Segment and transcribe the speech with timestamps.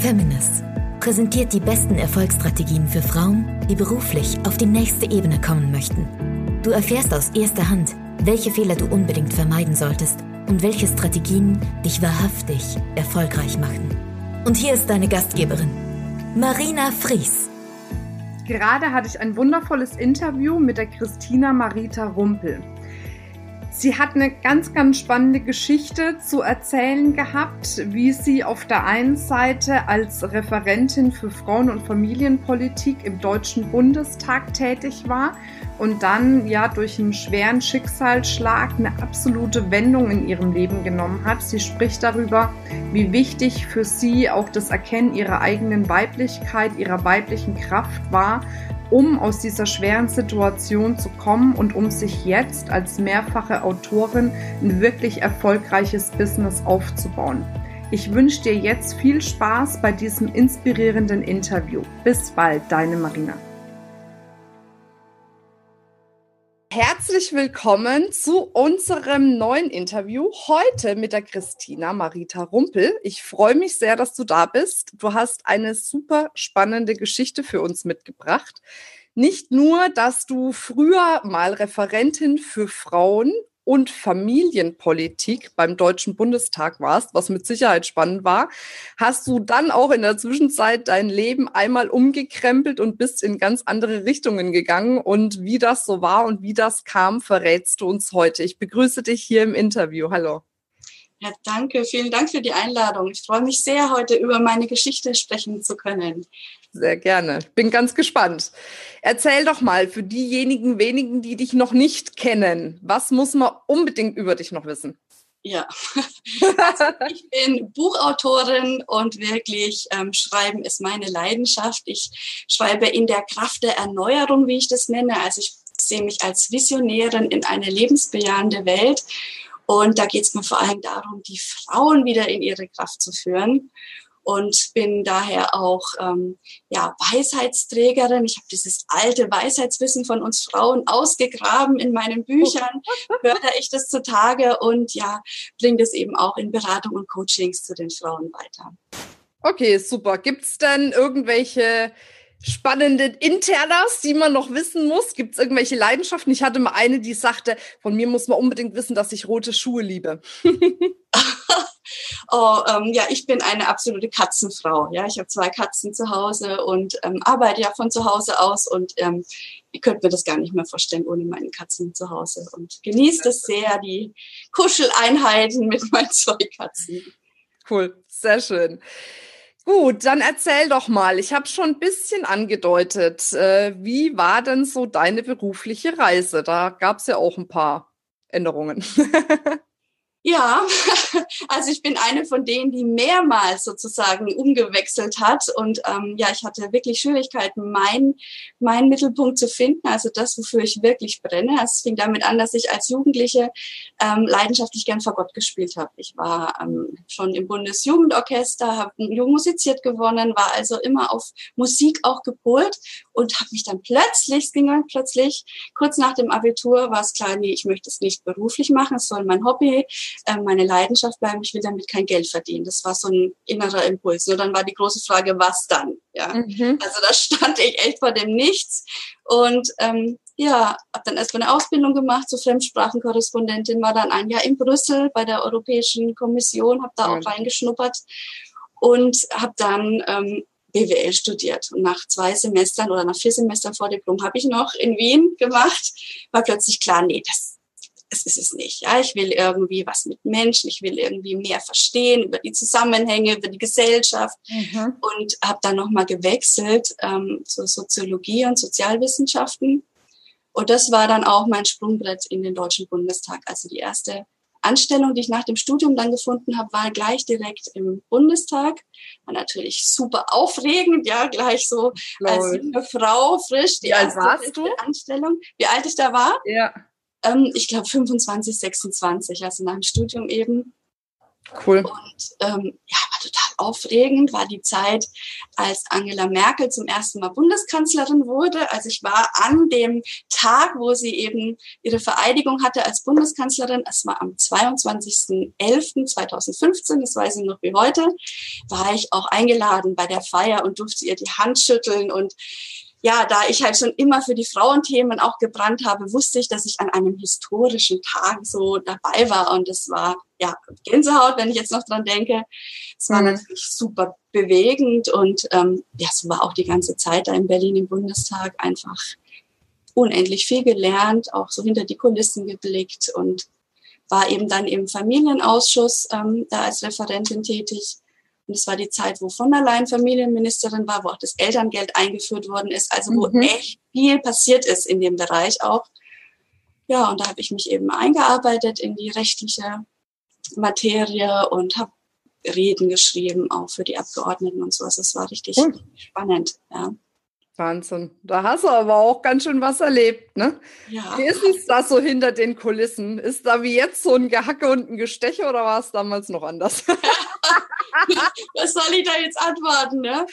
[0.00, 0.64] Feminist
[0.98, 6.08] präsentiert die besten Erfolgsstrategien für Frauen, die beruflich auf die nächste Ebene kommen möchten.
[6.62, 7.94] Du erfährst aus erster Hand,
[8.24, 13.94] welche Fehler du unbedingt vermeiden solltest und welche Strategien dich wahrhaftig erfolgreich machen.
[14.46, 15.70] Und hier ist deine Gastgeberin,
[16.34, 17.50] Marina Fries.
[18.46, 22.62] Gerade hatte ich ein wundervolles Interview mit der Christina Marita Rumpel.
[23.72, 29.16] Sie hat eine ganz, ganz spannende Geschichte zu erzählen gehabt, wie sie auf der einen
[29.16, 35.36] Seite als Referentin für Frauen- und Familienpolitik im Deutschen Bundestag tätig war
[35.78, 41.40] und dann ja durch einen schweren Schicksalsschlag eine absolute Wendung in ihrem Leben genommen hat.
[41.40, 42.52] Sie spricht darüber,
[42.92, 48.40] wie wichtig für sie auch das Erkennen ihrer eigenen Weiblichkeit, ihrer weiblichen Kraft war
[48.90, 54.30] um aus dieser schweren Situation zu kommen und um sich jetzt als mehrfache Autorin
[54.62, 57.44] ein wirklich erfolgreiches Business aufzubauen.
[57.92, 61.82] Ich wünsche dir jetzt viel Spaß bei diesem inspirierenden Interview.
[62.04, 63.34] Bis bald, deine Marina.
[66.82, 72.98] Herzlich willkommen zu unserem neuen Interview heute mit der Christina Marita Rumpel.
[73.02, 74.92] Ich freue mich sehr, dass du da bist.
[74.94, 78.62] Du hast eine super spannende Geschichte für uns mitgebracht.
[79.14, 83.30] Nicht nur, dass du früher mal Referentin für Frauen
[83.70, 88.48] und Familienpolitik beim Deutschen Bundestag warst, was mit Sicherheit spannend war,
[88.96, 93.62] hast du dann auch in der Zwischenzeit dein Leben einmal umgekrempelt und bist in ganz
[93.66, 94.98] andere Richtungen gegangen.
[94.98, 98.42] Und wie das so war und wie das kam, verrätst du uns heute.
[98.42, 100.10] Ich begrüße dich hier im Interview.
[100.10, 100.42] Hallo.
[101.20, 101.84] Ja, danke.
[101.84, 103.08] Vielen Dank für die Einladung.
[103.12, 106.26] Ich freue mich sehr, heute über meine Geschichte sprechen zu können.
[106.72, 107.40] Sehr gerne.
[107.54, 108.52] Bin ganz gespannt.
[109.02, 114.16] Erzähl doch mal für diejenigen wenigen, die dich noch nicht kennen, was muss man unbedingt
[114.16, 114.96] über dich noch wissen?
[115.42, 115.66] Ja,
[116.58, 121.82] also ich bin Buchautorin und wirklich ähm, Schreiben ist meine Leidenschaft.
[121.86, 122.10] Ich
[122.46, 125.18] schreibe in der Kraft der Erneuerung, wie ich das nenne.
[125.22, 129.02] Also ich sehe mich als Visionärin in eine lebensbejahende Welt.
[129.64, 133.10] Und da geht es mir vor allem darum, die Frauen wieder in ihre Kraft zu
[133.10, 133.70] führen
[134.22, 136.38] und bin daher auch ähm,
[136.68, 138.24] ja, Weisheitsträgerin.
[138.24, 142.82] Ich habe dieses alte Weisheitswissen von uns Frauen ausgegraben in meinen Büchern,
[143.20, 145.22] fördere ich das zutage und ja,
[145.60, 148.72] bringe das eben auch in Beratung und Coachings zu den Frauen weiter.
[149.42, 150.18] Okay, super.
[150.18, 151.92] Gibt es denn irgendwelche
[152.42, 155.14] spannenden Internas, die man noch wissen muss?
[155.14, 156.32] Gibt es irgendwelche Leidenschaften?
[156.32, 159.52] Ich hatte mal eine, die sagte, von mir muss man unbedingt wissen, dass ich rote
[159.52, 160.20] Schuhe liebe.
[162.30, 164.88] oh, ähm, ja, ich bin eine absolute Katzenfrau.
[164.92, 168.66] Ja, ich habe zwei Katzen zu Hause und ähm, arbeite ja von zu Hause aus
[168.66, 169.24] und ähm,
[169.72, 173.28] ich könnte mir das gar nicht mehr vorstellen ohne meine Katzen zu Hause und genieße
[173.28, 174.14] es sehr, die
[174.52, 177.02] Kuscheleinheiten mit meinen zwei Katzen.
[177.68, 178.80] Cool, sehr schön.
[179.66, 181.18] Gut, dann erzähl doch mal.
[181.18, 183.32] Ich habe schon ein bisschen angedeutet.
[183.32, 186.42] Äh, wie war denn so deine berufliche Reise?
[186.42, 187.92] Da gab es ja auch ein paar
[188.28, 188.82] Änderungen.
[190.22, 190.60] Ja,
[191.48, 195.46] also ich bin eine von denen, die mehrmals sozusagen umgewechselt hat.
[195.56, 198.16] Und ähm, ja, ich hatte wirklich Schwierigkeiten, meinen
[198.58, 201.58] mein Mittelpunkt zu finden, also das, wofür ich wirklich brenne.
[201.64, 203.50] Es fing damit an, dass ich als Jugendliche
[203.98, 205.90] ähm, leidenschaftlich gern Fagott gespielt habe.
[205.96, 211.98] Ich war ähm, schon im Bundesjugendorchester, habe jung musiziert gewonnen, war also immer auf Musik
[212.02, 212.76] auch gepolt
[213.20, 215.44] und habe mich dann plötzlich, es ging dann plötzlich,
[215.74, 219.08] kurz nach dem Abitur war es klar, nee, ich möchte es nicht beruflich machen, es
[219.08, 219.84] soll mein Hobby
[220.26, 222.64] äh, meine Leidenschaft bleiben, ich will damit kein Geld verdienen.
[222.64, 224.26] Das war so ein innerer Impuls.
[224.26, 225.94] Nur dann war die große Frage, was dann?
[226.12, 226.78] Ja, mhm.
[226.82, 228.84] also da stand ich echt vor dem Nichts
[229.24, 234.44] und ähm, ja, habe dann erstmal eine Ausbildung gemacht zur Fremdsprachenkorrespondentin, war dann ein Jahr
[234.44, 237.98] in Brüssel bei der Europäischen Kommission, habe da auch reingeschnuppert
[238.80, 241.70] und habe dann ähm, BWL studiert.
[241.72, 245.34] Und nach zwei Semestern oder nach vier Semestern vor Diplom habe ich noch in Wien
[245.38, 245.92] gemacht,
[246.32, 247.58] war plötzlich klar, nee, das,
[248.10, 248.82] es ist es nicht.
[248.82, 253.36] Ja, ich will irgendwie was mit Menschen, ich will irgendwie mehr verstehen über die Zusammenhänge,
[253.36, 254.96] über die Gesellschaft mhm.
[255.00, 259.84] und habe dann nochmal gewechselt ähm, zur Soziologie und Sozialwissenschaften.
[260.52, 263.40] Und das war dann auch mein Sprungbrett in den Deutschen Bundestag.
[263.46, 264.26] Also die erste
[264.62, 268.80] Anstellung, die ich nach dem Studium dann gefunden habe, war gleich direkt im Bundestag.
[269.24, 272.30] War natürlich super aufregend, ja, gleich so Lol.
[272.30, 274.66] als junge Frau, frisch, die Wie erste warst du?
[274.78, 275.38] Anstellung.
[275.58, 276.38] Wie alt ich da war?
[276.44, 276.72] Ja.
[277.22, 280.74] Ähm, ich glaube 25, 26, also nach dem Studium eben.
[281.66, 281.78] Cool.
[281.78, 285.04] Und ähm, ja, war total aufregend, war die Zeit,
[285.56, 288.70] als Angela Merkel zum ersten Mal Bundeskanzlerin wurde.
[288.70, 294.06] Also ich war an dem Tag, wo sie eben ihre Vereidigung hatte als Bundeskanzlerin, es
[294.06, 298.06] war am 22.11.2015, das weiß ich noch wie heute,
[298.68, 302.32] war ich auch eingeladen bei der Feier und durfte ihr die Hand schütteln und
[303.02, 306.66] ja, da ich halt schon immer für die Frauenthemen auch gebrannt habe, wusste ich, dass
[306.66, 309.52] ich an einem historischen Tag so dabei war.
[309.52, 310.54] Und es war ja
[310.84, 312.42] Gänsehaut, wenn ich jetzt noch dran denke.
[312.98, 313.32] Es war mhm.
[313.32, 317.76] natürlich super bewegend und ähm, ja, so war auch die ganze Zeit da in Berlin
[317.76, 318.98] im Bundestag einfach
[319.94, 323.46] unendlich viel gelernt, auch so hinter die Kulissen geblickt und
[324.08, 327.96] war eben dann im Familienausschuss ähm, da als Referentin tätig
[328.50, 331.94] und es war die Zeit, wo von der Leyen Familienministerin war, wo auch das Elterngeld
[331.94, 333.42] eingeführt worden ist, also wo mhm.
[333.42, 335.84] echt viel passiert ist in dem Bereich auch.
[336.88, 339.84] Ja, und da habe ich mich eben eingearbeitet in die rechtliche
[340.56, 341.92] Materie und habe
[342.44, 344.82] Reden geschrieben, auch für die Abgeordneten und so.
[344.82, 345.80] Also es war richtig cool.
[345.94, 346.92] spannend, ja.
[347.54, 348.10] Wahnsinn.
[348.24, 350.58] Da hast du aber auch ganz schön was erlebt, ne?
[350.88, 351.16] Ja.
[351.16, 353.20] Wie ist es da so hinter den Kulissen?
[353.20, 356.42] Ist da wie jetzt so ein Gehacke und ein Gesteche oder war es damals noch
[356.42, 356.82] anders?
[358.54, 360.26] Was soll ich da jetzt antworten, ne?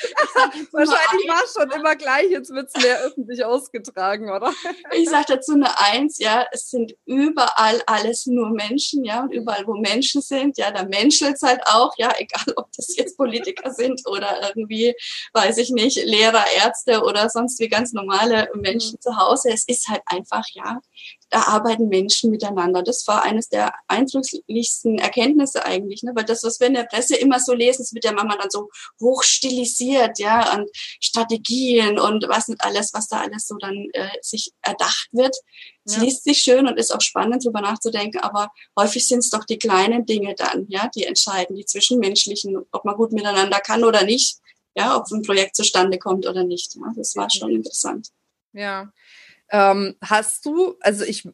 [0.71, 4.53] Wahrscheinlich war es schon immer gleich, jetzt wird es mehr öffentlich ausgetragen, oder?
[4.93, 9.65] Ich sage dazu eine Eins, ja, es sind überall alles nur Menschen, ja, und überall,
[9.65, 13.71] wo Menschen sind, ja, da menschelt es halt auch, ja, egal ob das jetzt Politiker
[13.71, 14.93] sind oder irgendwie,
[15.33, 19.01] weiß ich nicht, Lehrer, Ärzte oder sonst wie ganz normale Menschen mhm.
[19.01, 19.49] zu Hause.
[19.51, 20.79] Es ist halt einfach, ja,
[21.29, 22.83] da arbeiten Menschen miteinander.
[22.83, 26.13] Das war eines der eindrücklichsten Erkenntnisse eigentlich, ne?
[26.15, 28.49] weil das, was wir in der Presse immer so lesen, ist mit der Mama dann
[28.49, 28.69] so
[29.01, 30.65] hochstilisiert, ja, an
[31.01, 35.35] Strategien und was nicht alles, was da alles so dann äh, sich erdacht wird.
[35.83, 36.03] Es ja.
[36.03, 39.57] liest sich schön und ist auch spannend, darüber nachzudenken, aber häufig sind es doch die
[39.57, 44.37] kleinen Dinge dann, ja, die entscheiden, die zwischenmenschlichen, ob man gut miteinander kann oder nicht,
[44.75, 46.75] ja, ob ein Projekt zustande kommt oder nicht.
[46.75, 48.09] Ja, das war schon interessant.
[48.53, 48.91] Ja,
[49.49, 51.29] ähm, hast du, also ich äh,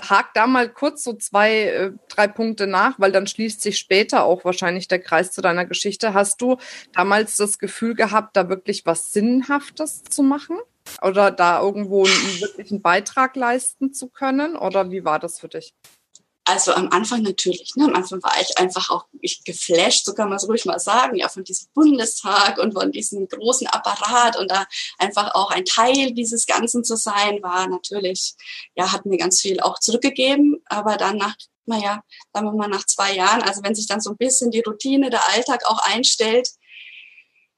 [0.00, 4.24] hake da mal kurz so zwei, äh, drei Punkte nach, weil dann schließt sich später
[4.24, 6.14] auch wahrscheinlich der Kreis zu deiner Geschichte.
[6.14, 6.56] Hast du
[6.92, 10.58] damals das Gefühl gehabt, da wirklich was Sinnhaftes zu machen?
[11.02, 14.56] Oder da irgendwo einen wirklichen Beitrag leisten zu können?
[14.56, 15.74] Oder wie war das für dich?
[16.48, 17.86] Also am Anfang natürlich, ne?
[17.86, 21.16] am Anfang war ich einfach auch ich geflasht, so kann man es ruhig mal sagen,
[21.16, 24.64] ja, von diesem Bundestag und von diesem großen Apparat und da
[24.98, 28.34] einfach auch ein Teil dieses Ganzen zu sein, war natürlich,
[28.76, 31.34] ja, hat mir ganz viel auch zurückgegeben, aber dann nach,
[31.64, 32.02] naja,
[32.32, 35.10] sagen wir mal nach zwei Jahren, also wenn sich dann so ein bisschen die Routine,
[35.10, 36.48] der Alltag auch einstellt,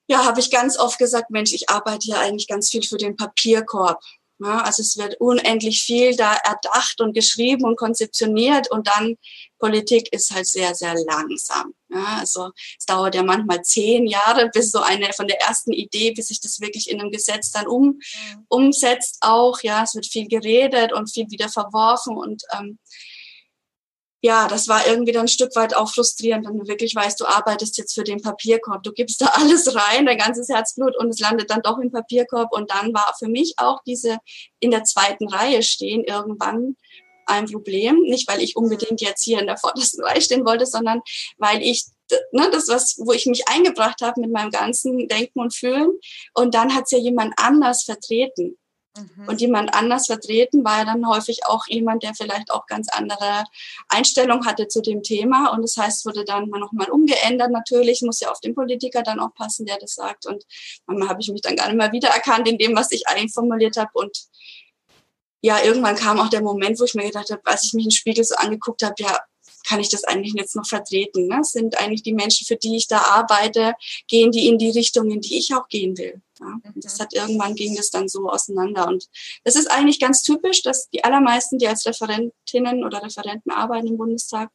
[0.07, 3.17] ja, habe ich ganz oft gesagt, Mensch, ich arbeite ja eigentlich ganz viel für den
[3.17, 4.03] Papierkorb.
[4.41, 9.17] Ja, also es wird unendlich viel da erdacht und geschrieben und konzeptioniert und dann
[9.59, 11.75] Politik ist halt sehr, sehr langsam.
[11.89, 16.13] Ja, also es dauert ja manchmal zehn Jahre, bis so eine von der ersten Idee,
[16.13, 18.47] bis sich das wirklich in einem Gesetz dann um, mhm.
[18.49, 19.61] umsetzt auch.
[19.63, 22.79] Ja, es wird viel geredet und viel wieder verworfen und ähm,
[24.21, 27.27] ja, das war irgendwie dann ein Stück weit auch frustrierend, wenn du wirklich weißt, du
[27.27, 31.21] arbeitest jetzt für den Papierkorb, du gibst da alles rein, dein ganzes Herzblut und es
[31.21, 32.53] landet dann doch im Papierkorb.
[32.53, 34.19] Und dann war für mich auch diese
[34.61, 36.77] in der zweiten Reihe stehen irgendwann
[37.27, 38.01] ein Problem.
[38.03, 41.01] Nicht, weil ich unbedingt jetzt hier in der vordersten Reihe stehen wollte, sondern
[41.37, 41.85] weil ich
[42.33, 45.93] ne, das, was, wo ich mich eingebracht habe mit meinem ganzen Denken und Fühlen.
[46.35, 48.59] Und dann hat es ja jemand anders vertreten.
[48.99, 49.29] Mhm.
[49.29, 53.45] Und jemand anders vertreten war ja dann häufig auch jemand, der vielleicht auch ganz andere
[53.89, 55.53] Einstellung hatte zu dem Thema.
[55.53, 59.35] Und das heißt, wurde dann nochmal umgeändert natürlich, muss ja auf den Politiker dann auch
[59.35, 60.27] passen, der das sagt.
[60.27, 60.45] Und
[60.87, 63.77] manchmal habe ich mich dann gar nicht mehr wiedererkannt in dem, was ich eigentlich formuliert
[63.77, 63.91] habe.
[63.95, 64.29] Und
[65.41, 67.93] ja, irgendwann kam auch der Moment, wo ich mir gedacht habe, als ich mich den
[67.93, 69.19] Spiegel so angeguckt habe, ja,
[69.69, 71.27] kann ich das eigentlich jetzt noch vertreten?
[71.27, 71.41] Ne?
[71.43, 73.75] Sind eigentlich die Menschen, für die ich da arbeite,
[74.07, 76.23] gehen die in die Richtung, in die ich auch gehen will?
[76.41, 76.47] Ja?
[76.47, 76.73] Mhm.
[76.77, 78.89] Das hat irgendwann ging das dann so auseinander.
[78.89, 79.09] Und
[79.45, 83.99] das ist eigentlich ganz typisch, dass die allermeisten, die als Referentinnen oder Referenten arbeiten im
[83.99, 84.51] Bundestag,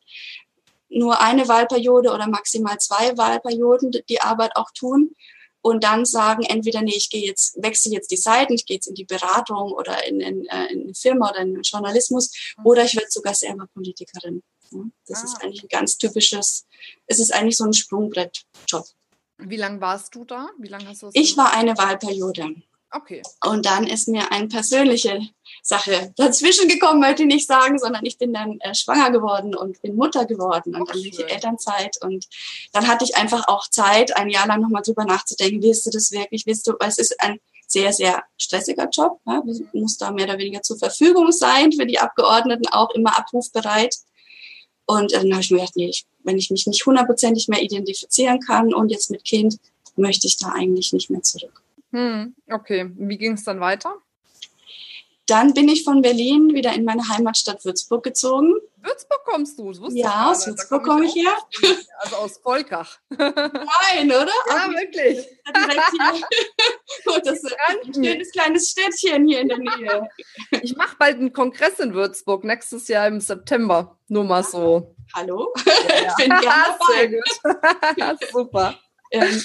[0.89, 5.15] nur eine Wahlperiode oder maximal zwei Wahlperioden die Arbeit auch tun
[5.61, 8.87] und dann sagen entweder nee, ich gehe jetzt wechsle jetzt die Seiten, ich gehe jetzt
[8.87, 12.65] in die Beratung oder in, in, äh, in eine Firma oder in den Journalismus mhm.
[12.65, 14.43] oder ich werde sogar selber Politikerin.
[15.07, 15.25] Das ah.
[15.25, 16.65] ist eigentlich ein ganz typisches,
[17.07, 18.85] es ist eigentlich so ein Sprungbrett-Job.
[19.37, 20.49] Wie lange warst du da?
[20.57, 22.55] Wie lange hast du Ich war eine Wahlperiode.
[22.95, 23.23] Okay.
[23.43, 25.19] Und dann ist mir eine persönliche
[25.63, 29.81] Sache dazwischen gekommen, möchte ich nicht sagen, sondern ich bin dann äh, schwanger geworden und
[29.81, 31.97] bin Mutter geworden und dann die Elternzeit.
[32.01, 32.27] Und
[32.71, 36.11] dann hatte ich einfach auch Zeit, ein Jahr lang nochmal drüber nachzudenken, willst du das
[36.11, 39.19] wirklich, willst du, weil es ist ein sehr, sehr stressiger Job.
[39.25, 39.41] Ja?
[39.41, 43.95] Du musst da mehr oder weniger zur Verfügung sein, für die Abgeordneten auch immer abrufbereit.
[44.85, 48.39] Und dann habe ich mir gedacht, nee, ich wenn ich mich nicht hundertprozentig mehr identifizieren
[48.39, 49.57] kann und jetzt mit Kind,
[49.95, 51.61] möchte ich da eigentlich nicht mehr zurück.
[51.91, 53.95] Hm, okay, wie ging es dann weiter?
[55.27, 58.53] Dann bin ich von Berlin wieder in meine Heimatstadt Würzburg gezogen.
[58.75, 59.71] Würzburg kommst du?
[59.71, 61.37] Das ja, aus Würzburg komme ich her.
[61.99, 62.97] Also aus Volkach.
[63.17, 64.27] Nein, oder?
[64.49, 65.25] Ja, wirklich.
[65.25, 66.27] Hier.
[67.05, 70.09] Oh, das ist ein schönes kleines Städtchen hier in der Nähe.
[70.61, 73.97] Ich mache bald einen Kongress in Würzburg, nächstes Jahr im September.
[74.09, 74.95] Nur mal so.
[75.13, 75.53] Hallo?
[75.65, 76.07] Ja, ja.
[76.09, 77.21] Ich bin gerne dabei.
[77.95, 78.29] Sehr gut.
[78.31, 78.79] Super.
[79.11, 79.43] Ähm,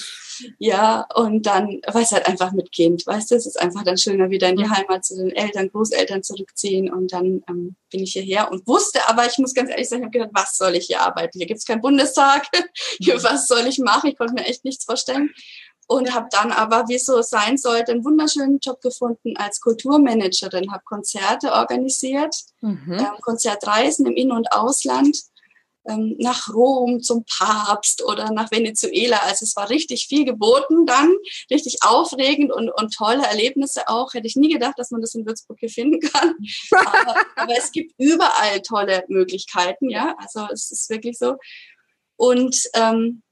[0.57, 4.29] ja, und dann, weiß halt einfach mit Kind, weißt du, es ist einfach dann schöner,
[4.29, 8.51] wieder in die Heimat zu den Eltern, Großeltern zurückziehen und dann ähm, bin ich hierher
[8.51, 11.01] und wusste, aber ich muss ganz ehrlich sagen, ich habe gedacht, was soll ich hier
[11.01, 11.37] arbeiten?
[11.37, 12.47] Hier gibt's keinen Bundestag,
[12.99, 14.09] hier, was soll ich machen?
[14.09, 15.31] Ich konnte mir echt nichts vorstellen
[15.87, 20.71] und habe dann aber, wie es so sein sollte, einen wunderschönen Job gefunden als Kulturmanagerin,
[20.71, 22.93] habe Konzerte organisiert, Mhm.
[22.93, 25.17] ähm, Konzertreisen im In- und Ausland
[25.89, 29.17] ähm, nach Rom zum Papst oder nach Venezuela.
[29.23, 31.13] Also es war richtig viel geboten dann,
[31.51, 34.13] richtig aufregend und, und tolle Erlebnisse auch.
[34.13, 36.35] Hätte ich nie gedacht, dass man das in Würzburg hier finden kann.
[36.71, 40.15] Aber, aber es gibt überall tolle Möglichkeiten, ja.
[40.17, 41.35] Also es ist wirklich so.
[42.15, 43.23] Und ähm,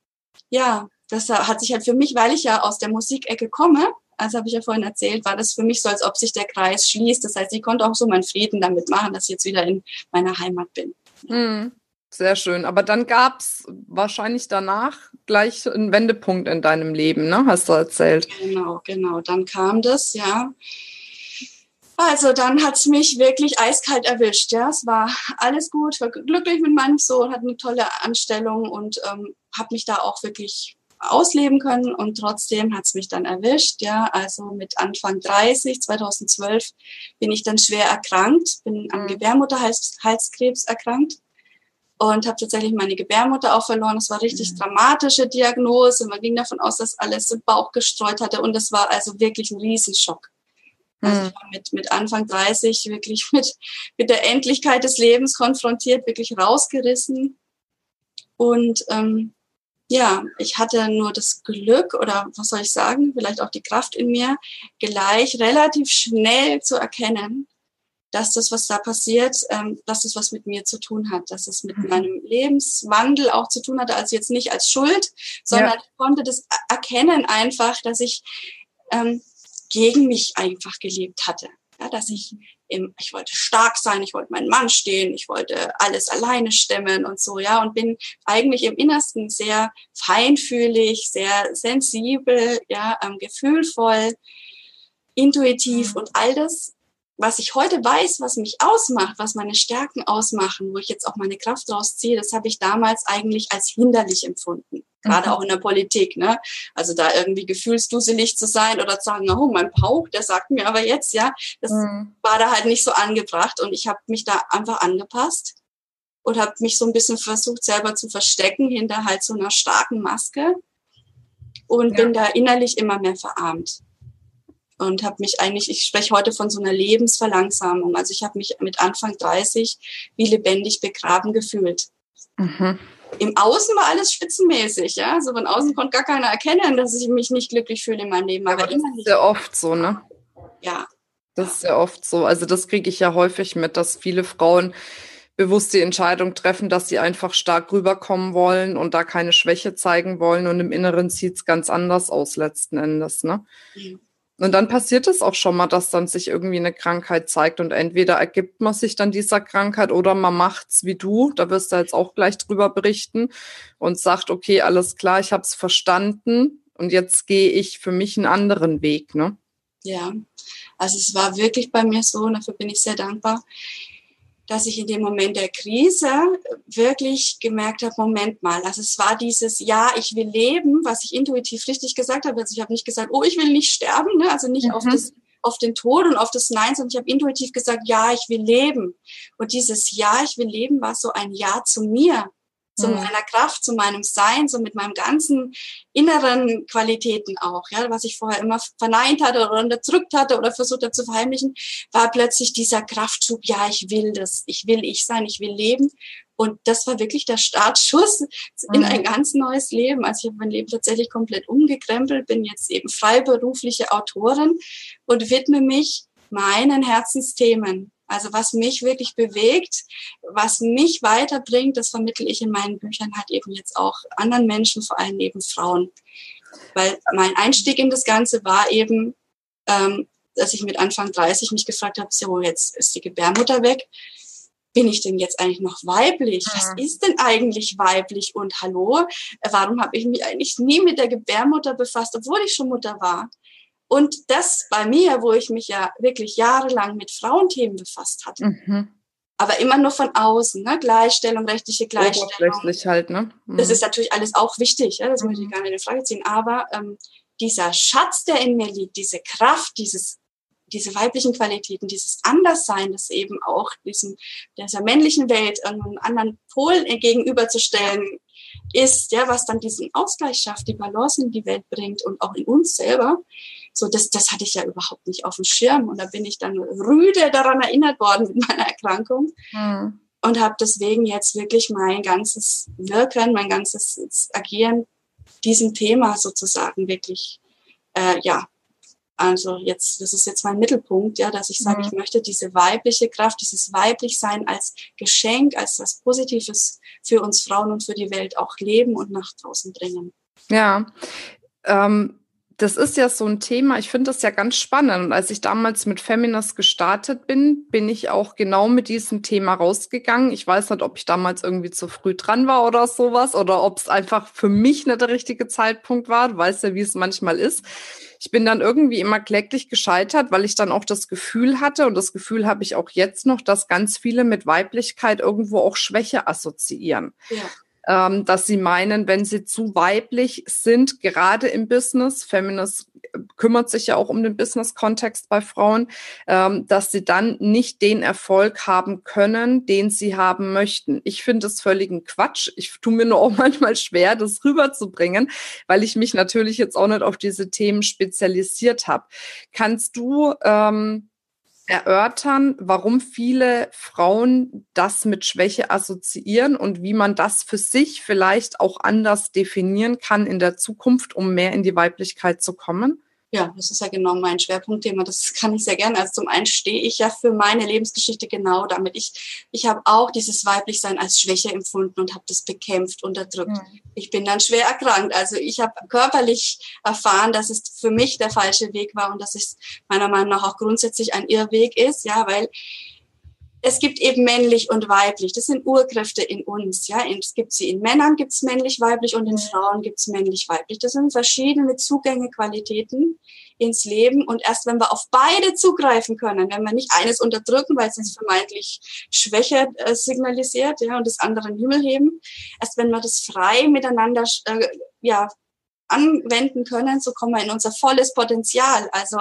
[0.49, 4.39] ja, das hat sich halt für mich, weil ich ja aus der Musikecke komme, also
[4.39, 6.89] habe ich ja vorhin erzählt, war das für mich so, als ob sich der Kreis
[6.89, 7.23] schließt.
[7.23, 9.83] Das heißt, ich konnte auch so meinen Frieden damit machen, dass ich jetzt wieder in
[10.11, 10.95] meiner Heimat bin.
[11.27, 11.71] Mhm.
[12.17, 12.65] Sehr schön.
[12.65, 14.97] Aber dann gab's wahrscheinlich danach
[15.27, 17.43] gleich einen Wendepunkt in deinem Leben, ne?
[17.45, 18.27] Hast du erzählt.
[18.39, 19.21] Genau, genau.
[19.21, 20.51] Dann kam das, ja.
[21.95, 24.51] Also dann hat's mich wirklich eiskalt erwischt.
[24.51, 28.67] Ja, es war alles gut, ich war glücklich mit meinem Sohn, hatte eine tolle Anstellung
[28.67, 33.83] und ähm, habe mich da auch wirklich ausleben können und trotzdem hat's mich dann erwischt.
[33.83, 36.71] Ja, also mit Anfang 30, 2012
[37.19, 39.07] bin ich dann schwer erkrankt, bin an Mhm.
[39.07, 41.17] Gebärmutterhalskrebs erkrankt
[41.99, 43.97] und habe tatsächlich meine Gebärmutter auch verloren.
[43.97, 46.07] Es war richtig dramatische Diagnose.
[46.07, 49.51] Man ging davon aus, dass alles im Bauch gestreut hatte und es war also wirklich
[49.51, 50.29] ein Riesenschock.
[51.01, 51.27] Also Mhm.
[51.27, 53.53] ich war mit, mit Anfang 30 wirklich mit,
[53.97, 57.37] mit der Endlichkeit des Lebens konfrontiert, wirklich rausgerissen.
[58.37, 59.33] Und ähm,
[59.89, 63.95] ja, ich hatte nur das Glück oder was soll ich sagen, vielleicht auch die Kraft
[63.95, 64.37] in mir,
[64.79, 67.47] gleich relativ schnell zu erkennen,
[68.17, 71.47] dass das, was da passiert, ähm, dass das was mit mir zu tun hat, dass
[71.47, 71.87] es mit Mhm.
[71.89, 75.11] meinem Lebenswandel auch zu tun hatte, also jetzt nicht als Schuld,
[75.43, 78.21] sondern ich konnte das er- erkennen einfach, dass ich
[78.91, 79.21] ähm,
[79.69, 81.47] gegen mich einfach gelebt hatte.
[81.79, 82.33] Ja, dass ich
[82.69, 87.05] im, ich wollte stark sein, ich wollte meinen Mann stehen, ich wollte alles alleine stemmen
[87.05, 94.15] und so, ja, und bin eigentlich im Innersten sehr feinfühlig, sehr sensibel, ja, ähm, gefühlvoll,
[95.15, 95.97] intuitiv Mhm.
[96.01, 96.73] und all das,
[97.17, 101.15] was ich heute weiß, was mich ausmacht, was meine Stärken ausmachen, wo ich jetzt auch
[101.15, 104.83] meine Kraft rausziehe, das habe ich damals eigentlich als hinderlich empfunden.
[105.01, 105.33] Gerade Mhm.
[105.33, 106.37] auch in der Politik, ne?
[106.75, 110.67] Also da irgendwie gefühlsduselig zu sein oder zu sagen, oh, mein Bauch, der sagt mir
[110.67, 112.15] aber jetzt, ja, das Mhm.
[112.21, 115.55] war da halt nicht so angebracht und ich habe mich da einfach angepasst
[116.23, 120.01] und habe mich so ein bisschen versucht selber zu verstecken hinter halt so einer starken
[120.01, 120.55] Maske
[121.67, 122.03] und Ja.
[122.03, 123.79] bin da innerlich immer mehr verarmt
[124.77, 128.55] und habe mich eigentlich ich spreche heute von so einer Lebensverlangsamung also ich habe mich
[128.59, 129.77] mit Anfang 30
[130.15, 131.87] wie lebendig begraben gefühlt
[132.39, 132.77] Mhm.
[133.19, 137.07] im Außen war alles spitzenmäßig ja also von außen konnte gar keiner erkennen dass ich
[137.07, 139.73] mich nicht glücklich fühle in meinem Leben Aber aber das ist innerlich ja oft so,
[139.75, 140.01] ne?
[140.61, 140.85] ja
[141.35, 142.25] Das ist ja oft so.
[142.25, 144.73] Also das kriege ich ja häufig mit, dass viele Frauen
[145.35, 150.19] bewusst die Entscheidung treffen, dass sie einfach stark rüberkommen wollen und da keine Schwäche zeigen
[150.19, 153.45] wollen und im Inneren sieht's ganz anders aus letzten Endes, ne?
[153.75, 153.99] Mhm.
[154.39, 157.71] Und dann passiert es auch schon mal, dass dann sich irgendwie eine Krankheit zeigt und
[157.71, 161.77] entweder ergibt man sich dann dieser Krankheit oder man macht's wie du, da wirst du
[161.77, 163.29] jetzt auch gleich drüber berichten
[163.79, 168.15] und sagt, okay, alles klar, ich habe es verstanden und jetzt gehe ich für mich
[168.17, 169.37] einen anderen Weg, ne?
[169.83, 170.13] Ja,
[170.77, 173.43] also es war wirklich bei mir so, und dafür bin ich sehr dankbar,
[174.47, 176.09] dass ich in dem Moment der Krise
[176.65, 181.13] wirklich gemerkt habe, Moment mal, also es war dieses Ja, ich will leben, was ich
[181.13, 182.41] intuitiv richtig gesagt habe.
[182.41, 184.31] Also ich habe nicht gesagt, oh, ich will nicht sterben, ne?
[184.31, 184.71] also nicht Mhm.
[184.73, 188.13] auf, das, auf den Tod und auf das Nein, sondern ich habe intuitiv gesagt, ja,
[188.13, 188.95] ich will leben.
[189.37, 192.29] Und dieses Ja, ich will leben war so ein Ja zu mir,
[192.77, 192.95] zu Mhm.
[192.95, 195.53] meiner Kraft, zu meinem Sein, so mit meinem ganzen
[195.93, 200.83] inneren Qualitäten auch, ja, was ich vorher immer verneint hatte oder unterdrückt hatte oder versucht
[200.83, 201.53] habe zu verheimlichen,
[201.91, 205.91] war plötzlich dieser Kraftschub, ja, ich will das, ich will ich sein, ich will leben.
[206.39, 208.21] Und das war wirklich der Startschuss
[208.71, 208.85] in Mhm.
[208.85, 210.05] ein ganz neues Leben.
[210.05, 214.59] Also ich habe mein Leben tatsächlich komplett umgekrempelt, bin jetzt eben freiberufliche Autorin
[215.07, 217.91] und widme mich meinen Herzensthemen.
[218.07, 219.83] Also was mich wirklich bewegt,
[220.21, 224.81] was mich weiterbringt, das vermittle ich in meinen Büchern halt eben jetzt auch anderen Menschen,
[224.81, 225.91] vor allem eben Frauen.
[226.73, 229.13] Weil mein Einstieg in das Ganze war eben,
[229.67, 233.87] ähm, dass ich mit Anfang 30 mich gefragt habe, so jetzt ist die Gebärmutter weg.
[234.73, 236.45] Bin ich denn jetzt eigentlich noch weiblich?
[236.45, 236.53] Ja.
[236.53, 238.35] Was ist denn eigentlich weiblich?
[238.35, 239.05] Und hallo,
[239.51, 243.29] warum habe ich mich eigentlich nie mit der Gebärmutter befasst, obwohl ich schon Mutter war?
[243.87, 248.45] Und das bei mir, wo ich mich ja wirklich jahrelang mit Frauenthemen befasst hatte.
[248.45, 248.89] Mhm.
[249.37, 250.79] Aber immer nur von außen, ne?
[250.79, 252.29] Gleichstellung, rechtliche Gleichstellung.
[252.85, 253.29] Halt, ne?
[253.45, 253.57] Mhm.
[253.57, 255.09] Das ist natürlich alles auch wichtig, ja?
[255.09, 255.29] das mhm.
[255.29, 256.25] möchte ich gar nicht in Frage ziehen.
[256.25, 256.97] Aber ähm,
[257.39, 260.19] dieser Schatz, der in mir liegt, diese Kraft, dieses
[260.73, 264.15] diese weiblichen Qualitäten, dieses Anderssein, das eben auch diesem,
[264.57, 268.19] dieser männlichen Welt einen anderen Pol gegenüberzustellen
[268.73, 272.35] ist, ja, was dann diesen Ausgleich schafft, die Balance in die Welt bringt und auch
[272.35, 273.17] in uns selber.
[273.77, 275.87] So, das, das hatte ich ja überhaupt nicht auf dem Schirm.
[275.87, 279.31] Und da bin ich dann rüde daran erinnert worden mit meiner Erkrankung.
[279.51, 279.99] Mhm.
[280.21, 284.87] Und habe deswegen jetzt wirklich mein ganzes Wirken, mein ganzes Agieren
[285.43, 287.39] diesem Thema sozusagen wirklich,
[287.93, 288.47] äh, ja,
[289.15, 291.85] also jetzt, das ist jetzt mein Mittelpunkt, ja, dass ich sage, mhm.
[291.85, 297.71] ich möchte diese weibliche Kraft, dieses Weiblichsein als Geschenk, als was Positives für uns Frauen
[297.71, 300.13] und für die Welt auch leben und nach draußen bringen.
[300.49, 300.85] Ja,
[301.63, 302.19] ähm,
[302.57, 305.05] das ist ja so ein Thema, ich finde das ja ganz spannend.
[305.05, 309.53] Und als ich damals mit Feminist gestartet bin, bin ich auch genau mit diesem Thema
[309.53, 310.31] rausgegangen.
[310.31, 313.77] Ich weiß nicht, ob ich damals irgendwie zu früh dran war oder sowas oder ob
[313.77, 316.29] es einfach für mich nicht der richtige Zeitpunkt war.
[316.29, 317.63] Du weißt ja, wie es manchmal ist.
[318.19, 321.93] Ich bin dann irgendwie immer kläglich gescheitert, weil ich dann auch das Gefühl hatte, und
[321.93, 326.27] das Gefühl habe ich auch jetzt noch, dass ganz viele mit Weiblichkeit irgendwo auch Schwäche
[326.27, 327.13] assoziieren.
[327.29, 327.43] Ja
[327.87, 332.89] ähm, dass sie meinen, wenn sie zu weiblich sind, gerade im Business, Feminist
[333.35, 335.87] kümmert sich ja auch um den Business-Kontext bei Frauen,
[336.27, 341.01] ähm, dass sie dann nicht den Erfolg haben können, den sie haben möchten.
[341.03, 342.51] Ich finde es völligen Quatsch.
[342.55, 345.29] Ich tue mir nur auch manchmal schwer, das rüberzubringen,
[345.67, 349.05] weil ich mich natürlich jetzt auch nicht auf diese Themen spezialisiert habe.
[349.53, 351.09] Kannst du ähm,
[351.67, 358.59] erörtern, warum viele Frauen das mit Schwäche assoziieren und wie man das für sich vielleicht
[358.59, 363.03] auch anders definieren kann in der Zukunft, um mehr in die Weiblichkeit zu kommen?
[363.31, 365.03] Ja, das ist ja genau mein Schwerpunktthema.
[365.03, 365.99] Das kann ich sehr gerne.
[365.99, 368.95] Also zum einen stehe ich ja für meine Lebensgeschichte genau damit.
[368.95, 373.51] Ich, ich habe auch dieses Weiblichsein als Schwäche empfunden und habe das bekämpft, unterdrückt.
[373.51, 373.81] Mhm.
[373.95, 375.13] Ich bin dann schwer erkrankt.
[375.13, 379.35] Also ich habe körperlich erfahren, dass es für mich der falsche Weg war und dass
[379.35, 379.57] es
[379.89, 382.47] meiner Meinung nach auch grundsätzlich ein Irrweg ist, ja, weil
[383.61, 385.33] es gibt eben männlich und weiblich.
[385.33, 386.87] Das sind Urkräfte in uns.
[386.87, 390.07] Ja, es gibt sie in Männern, gibt es männlich, weiblich und in Frauen gibt es
[390.07, 390.79] männlich, weiblich.
[390.79, 393.19] Das sind verschiedene Zugänge, Qualitäten
[393.57, 394.23] ins Leben.
[394.27, 397.97] Und erst wenn wir auf beide zugreifen können, wenn wir nicht eines unterdrücken, weil es
[397.97, 398.79] uns vermeintlich
[399.11, 402.21] Schwäche äh, signalisiert, ja, und das andere in den Himmel heben,
[402.61, 404.67] erst wenn wir das frei miteinander äh,
[405.01, 405.27] ja,
[405.87, 408.89] anwenden können, so kommen wir in unser volles Potenzial.
[408.91, 409.17] Also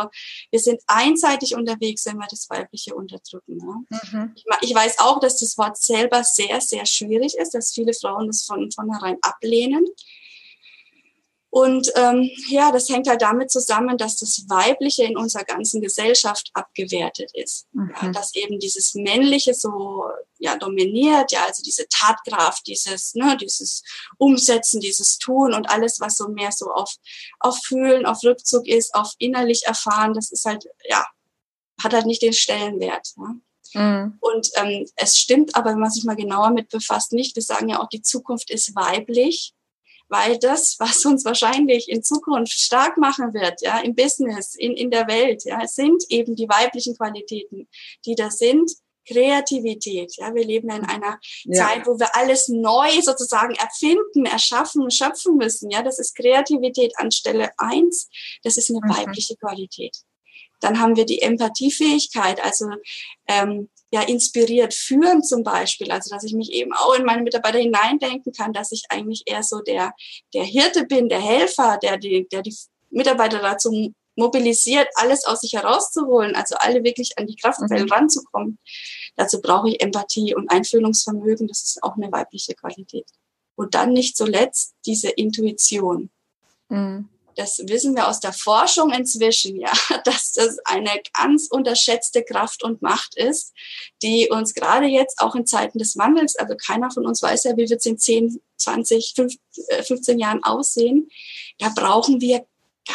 [0.51, 3.59] wir sind einseitig unterwegs, wenn wir das Weibliche unterdrücken.
[3.61, 3.99] Ja.
[4.13, 4.33] Mhm.
[4.35, 8.27] Ich, ich, weiß auch, dass das Wort selber sehr, sehr schwierig ist, dass viele Frauen
[8.27, 9.85] das von vornherein ablehnen.
[11.57, 16.51] Und ähm, ja, das hängt halt damit zusammen, dass das Weibliche in unserer ganzen Gesellschaft
[16.53, 17.67] abgewertet ist.
[17.73, 17.95] Mhm.
[17.99, 20.05] Ja, dass eben dieses Männliche so
[20.37, 23.83] ja dominiert, ja, also diese Tatkraft, dieses, ne, dieses
[24.19, 26.95] Umsetzen, dieses Tun und alles, was so mehr so auf,
[27.41, 31.07] auf Fühlen, auf Rückzug ist, auf innerlich erfahren, das ist halt, ja,
[31.83, 33.15] hat halt nicht den Stellenwert.
[33.73, 33.81] Ja.
[33.81, 34.19] Mhm.
[34.21, 37.35] Und ähm, es stimmt aber, wenn man sich mal genauer mit befasst, nicht.
[37.35, 39.55] Wir sagen ja auch, die Zukunft ist weiblich
[40.09, 44.91] weil das, was uns wahrscheinlich in Zukunft stark machen wird, ja, im Business, in, in
[44.91, 47.69] der Welt, ja, sind eben die weiblichen Qualitäten,
[48.05, 48.71] die da sind.
[49.09, 51.65] Kreativität, ja, wir leben in einer ja.
[51.65, 57.51] Zeit, wo wir alles neu sozusagen erfinden, erschaffen, schöpfen müssen, ja, das ist Kreativität anstelle
[57.57, 58.09] eins,
[58.43, 58.89] das ist eine mhm.
[58.89, 59.97] weibliche Qualität.
[60.61, 62.67] Dann haben wir die Empathiefähigkeit, also
[63.29, 67.59] ähm, ja inspiriert führen zum Beispiel, also dass ich mich eben auch in meine Mitarbeiter
[67.59, 69.93] hineindenken kann, dass ich eigentlich eher so der
[70.35, 72.55] der Hirte bin, der Helfer, der die der die
[72.91, 77.93] Mitarbeiter dazu mobilisiert, alles aus sich herauszuholen, also alle wirklich an die Kraftquellen mhm.
[77.93, 78.59] ranzukommen.
[79.15, 83.07] Dazu brauche ich Empathie und Einfühlungsvermögen, das ist auch eine weibliche Qualität.
[83.57, 86.11] Und dann nicht zuletzt diese Intuition.
[86.69, 89.73] Mhm das wissen wir aus der Forschung inzwischen, ja,
[90.05, 93.53] dass das eine ganz unterschätzte Kraft und Macht ist,
[94.03, 97.57] die uns gerade jetzt auch in Zeiten des Wandels, also keiner von uns weiß ja,
[97.57, 99.15] wie wird es in 10, 20,
[99.83, 101.09] 15 Jahren aussehen.
[101.59, 102.47] Da brauchen wir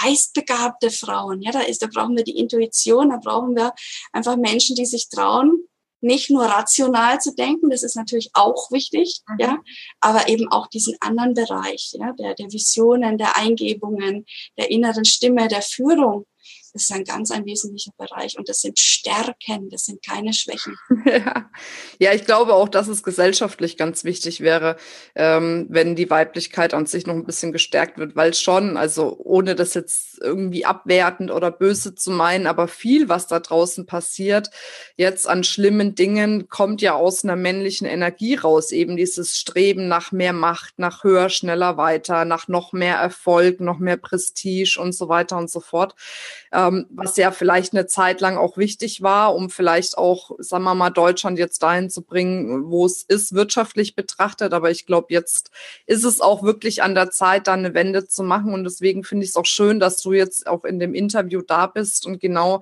[0.02, 1.42] geistbegabte Frauen.
[1.42, 3.74] Ja, da ist, da brauchen wir die Intuition, da brauchen wir
[4.12, 5.68] einfach Menschen, die sich trauen,
[6.02, 9.36] nicht nur rational zu denken, das ist natürlich auch wichtig, mhm.
[9.40, 9.58] ja,
[10.00, 14.26] aber eben auch diesen anderen Bereich, ja, der, der Visionen, der Eingebungen,
[14.58, 16.26] der inneren Stimme, der Führung,
[16.74, 20.76] ist ein ganz ein wesentlicher Bereich und das sind Stärken, das sind keine Schwächen.
[21.04, 21.50] Ja,
[22.00, 24.78] ja ich glaube auch, dass es gesellschaftlich ganz wichtig wäre,
[25.16, 29.56] ähm, wenn die Weiblichkeit an sich noch ein bisschen gestärkt wird, weil schon, also ohne
[29.56, 34.52] das jetzt irgendwie abwertend oder böse zu meinen, aber viel, was da draußen passiert,
[34.96, 40.12] jetzt an schlimmen Dingen, kommt ja aus einer männlichen Energie raus, eben dieses Streben nach
[40.12, 45.10] mehr Macht, nach höher, schneller, weiter, nach noch mehr Erfolg, noch mehr Prestige und so
[45.10, 45.96] weiter und so fort
[46.90, 50.90] was ja vielleicht eine Zeit lang auch wichtig war, um vielleicht auch, sagen wir mal,
[50.90, 54.54] Deutschland jetzt dahin zu bringen, wo es ist, wirtschaftlich betrachtet.
[54.54, 55.52] Aber ich glaube, jetzt
[55.86, 58.54] ist es auch wirklich an der Zeit, da eine Wende zu machen.
[58.54, 61.68] Und deswegen finde ich es auch schön, dass du jetzt auch in dem Interview da
[61.68, 62.62] bist und genau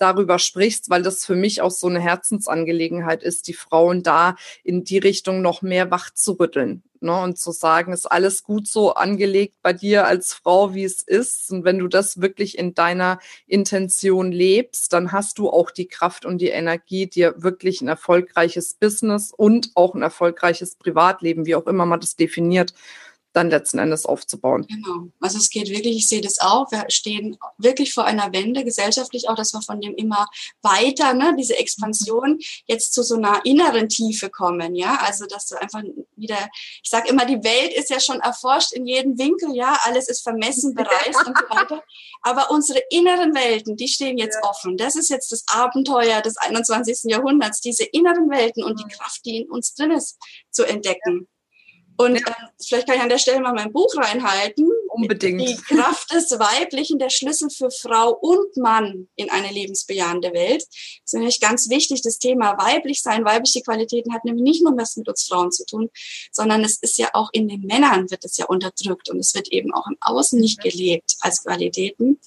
[0.00, 4.84] darüber sprichst, weil das für mich auch so eine Herzensangelegenheit ist, die Frauen da in
[4.84, 6.82] die Richtung noch mehr wach zu rütteln.
[7.02, 11.02] Ne, und zu sagen, ist alles gut so angelegt bei dir als Frau, wie es
[11.02, 11.50] ist.
[11.50, 16.26] Und wenn du das wirklich in deiner Intention lebst, dann hast du auch die Kraft
[16.26, 21.66] und die Energie, dir wirklich ein erfolgreiches Business und auch ein erfolgreiches Privatleben, wie auch
[21.66, 22.74] immer man das definiert,
[23.32, 24.66] dann letzten Endes aufzubauen.
[24.68, 25.08] Genau.
[25.20, 29.28] Also es geht wirklich, ich sehe das auch, wir stehen wirklich vor einer Wende, gesellschaftlich
[29.28, 30.26] auch, dass wir von dem immer
[30.62, 35.60] weiter, ne, diese Expansion jetzt zu so einer inneren Tiefe kommen, ja, also dass du
[35.60, 35.82] einfach
[36.16, 36.38] wieder,
[36.82, 40.22] ich sage immer, die Welt ist ja schon erforscht in jedem Winkel, ja, alles ist
[40.22, 41.82] vermessen, bereist und so weiter,
[42.22, 44.50] aber unsere inneren Welten, die stehen jetzt ja.
[44.50, 44.76] offen.
[44.76, 47.10] Das ist jetzt das Abenteuer des 21.
[47.10, 48.90] Jahrhunderts, diese inneren Welten und die.
[48.90, 50.18] Kraft, die in uns drin ist,
[50.50, 51.20] zu entdecken.
[51.20, 51.39] Ja.
[52.00, 52.26] Und ja.
[52.28, 52.32] äh,
[52.66, 54.66] vielleicht kann ich an der Stelle mal mein Buch reinhalten.
[54.88, 55.46] Unbedingt.
[55.46, 60.62] Die Kraft des Weiblichen, der Schlüssel für Frau und Mann in eine lebensbejahende Welt.
[60.62, 62.00] Das ist nämlich ganz wichtig.
[62.00, 65.66] Das Thema weiblich sein, weibliche Qualitäten hat nämlich nicht nur was mit uns Frauen zu
[65.66, 65.90] tun,
[66.32, 69.48] sondern es ist ja auch in den Männern wird es ja unterdrückt und es wird
[69.48, 72.18] eben auch im Außen nicht gelebt als Qualitäten.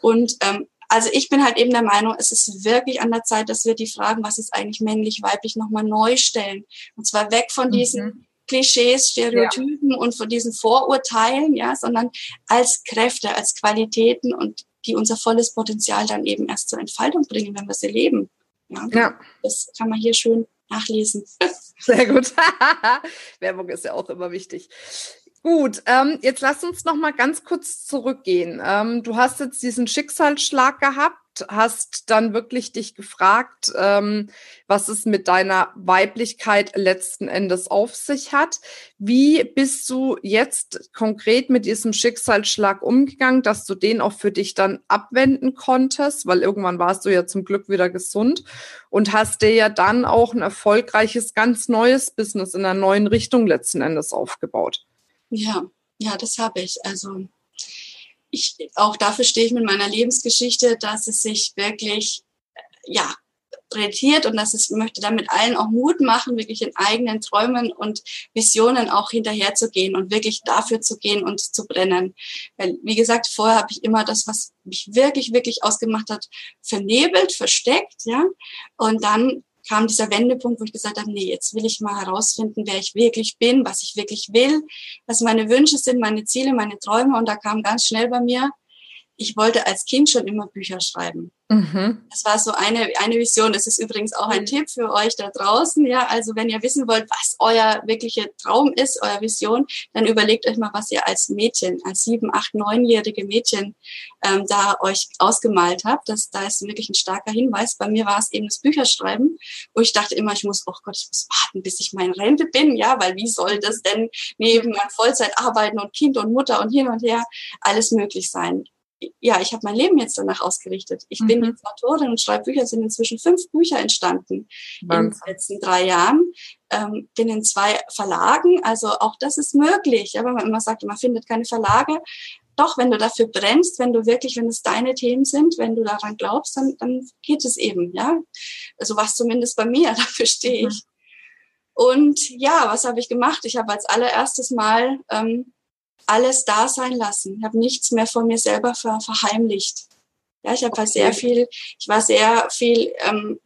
[0.00, 3.48] Und ähm, also ich bin halt eben der Meinung, es ist wirklich an der Zeit,
[3.48, 6.64] dass wir die Fragen, was ist eigentlich männlich, weiblich, nochmal neu stellen.
[6.96, 8.26] Und zwar weg von diesen mhm.
[8.46, 9.96] Klischees, Stereotypen ja.
[9.96, 12.10] und von diesen Vorurteilen, ja, sondern
[12.46, 17.56] als Kräfte, als Qualitäten und die unser volles Potenzial dann eben erst zur Entfaltung bringen,
[17.56, 18.30] wenn wir sie leben.
[18.68, 19.20] Ja, ja.
[19.42, 21.24] Das kann man hier schön nachlesen.
[21.78, 22.32] Sehr gut.
[23.40, 24.68] Werbung ist ja auch immer wichtig.
[25.42, 28.62] Gut, ähm, jetzt lass uns noch mal ganz kurz zurückgehen.
[28.64, 34.30] Ähm, du hast jetzt diesen Schicksalsschlag gehabt hast dann wirklich dich gefragt, ähm,
[34.66, 38.60] was es mit deiner Weiblichkeit letzten Endes auf sich hat.
[38.98, 44.54] Wie bist du jetzt konkret mit diesem Schicksalsschlag umgegangen, dass du den auch für dich
[44.54, 48.44] dann abwenden konntest, weil irgendwann warst du ja zum Glück wieder gesund
[48.90, 53.46] und hast dir ja dann auch ein erfolgreiches, ganz neues Business in einer neuen Richtung
[53.46, 54.86] letzten Endes aufgebaut.
[55.30, 55.64] Ja,
[55.98, 56.78] ja, das habe ich.
[56.84, 57.26] Also
[58.34, 62.22] ich, auch dafür stehe ich mit meiner Lebensgeschichte, dass es sich wirklich,
[62.86, 63.14] ja,
[63.72, 68.02] rentiert und dass es möchte damit allen auch Mut machen, wirklich in eigenen Träumen und
[68.32, 72.14] Visionen auch hinterherzugehen und wirklich dafür zu gehen und zu brennen.
[72.56, 76.26] Weil, wie gesagt, vorher habe ich immer das, was mich wirklich, wirklich ausgemacht hat,
[76.62, 78.24] vernebelt, versteckt, ja.
[78.76, 82.64] Und dann kam dieser Wendepunkt, wo ich gesagt habe, nee, jetzt will ich mal herausfinden,
[82.66, 84.62] wer ich wirklich bin, was ich wirklich will,
[85.06, 87.18] was meine Wünsche sind, meine Ziele, meine Träume.
[87.18, 88.50] Und da kam ganz schnell bei mir,
[89.16, 91.30] ich wollte als Kind schon immer Bücher schreiben.
[91.48, 92.06] Mhm.
[92.10, 93.52] Das war so eine, eine Vision.
[93.52, 94.46] Das ist übrigens auch ein mhm.
[94.46, 95.86] Tipp für euch da draußen.
[95.86, 100.48] Ja, also wenn ihr wissen wollt, was euer wirklicher Traum ist, euer Vision, dann überlegt
[100.48, 103.76] euch mal, was ihr als Mädchen, als sieben, acht, neunjährige Mädchen
[104.24, 106.08] ähm, da euch ausgemalt habt.
[106.08, 107.76] Das, da ist wirklich ein starker Hinweis.
[107.76, 109.36] Bei mir war es eben das Bücherschreiben,
[109.74, 112.46] wo ich dachte immer, ich muss, oh Gott, ich muss warten, bis ich meine Rente
[112.46, 112.74] bin.
[112.74, 116.88] Ja, weil wie soll das denn neben Vollzeit arbeiten und Kind und Mutter und hin
[116.88, 117.22] und her
[117.60, 118.64] alles möglich sein?
[119.20, 121.04] Ja, ich habe mein Leben jetzt danach ausgerichtet.
[121.08, 121.26] Ich mhm.
[121.26, 122.62] bin jetzt Autorin und schreibe Bücher.
[122.62, 124.48] Es sind inzwischen fünf Bücher entstanden
[124.82, 125.06] Wahnsinn.
[125.06, 126.32] in den letzten drei Jahren.
[126.70, 128.62] Ähm, bin in zwei Verlagen.
[128.64, 130.18] Also auch das ist möglich.
[130.18, 132.00] Aber man immer sagt, man findet keine Verlage.
[132.56, 135.82] Doch, wenn du dafür brennst, wenn du wirklich, wenn es deine Themen sind, wenn du
[135.82, 138.18] daran glaubst, dann, dann geht es eben, ja.
[138.78, 140.74] Also was zumindest bei mir, dafür stehe ich.
[140.74, 140.94] Mhm.
[141.74, 143.40] Und ja, was habe ich gemacht?
[143.44, 145.52] Ich habe als allererstes Mal ähm,
[146.06, 147.36] alles da sein lassen.
[147.38, 149.86] Ich habe nichts mehr von mir selber ver verheimlicht.
[150.42, 153.40] Ja, ich habe halt sehr viel, ich war sehr viel, ähm,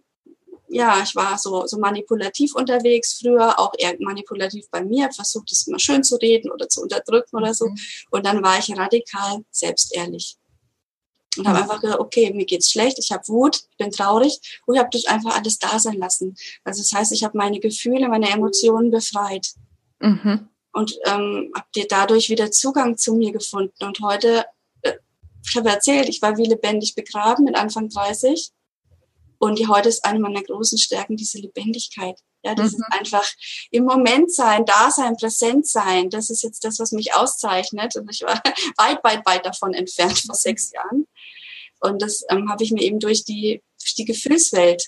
[0.68, 5.66] ja, ich war so, so manipulativ unterwegs früher, auch eher manipulativ bei mir, versucht es
[5.66, 7.68] immer schön zu reden oder zu unterdrücken oder so.
[7.68, 7.76] Mhm.
[8.10, 10.36] Und dann war ich radikal selbstehrlich.
[11.36, 14.74] Und habe einfach gesagt, okay, mir geht's schlecht, ich habe Wut, ich bin traurig und
[14.74, 16.34] ich habe das einfach alles da sein lassen.
[16.64, 19.52] Also das heißt, ich habe meine Gefühle, meine Emotionen befreit.
[20.00, 20.48] Mhm.
[20.78, 23.82] Und ähm, habe dadurch wieder Zugang zu mir gefunden.
[23.82, 24.44] Und heute,
[24.82, 24.92] äh,
[25.44, 28.52] ich habe erzählt, ich war wie lebendig begraben mit Anfang 30.
[29.38, 32.20] Und die heute ist eine meiner großen Stärken, diese Lebendigkeit.
[32.44, 32.84] Ja, dieses mhm.
[32.90, 33.28] einfach
[33.72, 36.10] im Moment sein, da sein, präsent sein.
[36.10, 37.96] Das ist jetzt das, was mich auszeichnet.
[37.96, 38.40] Und ich war
[38.76, 41.08] weit, weit, weit davon entfernt vor sechs Jahren.
[41.80, 44.84] Und das ähm, habe ich mir eben durch die, durch die Gefühlswelt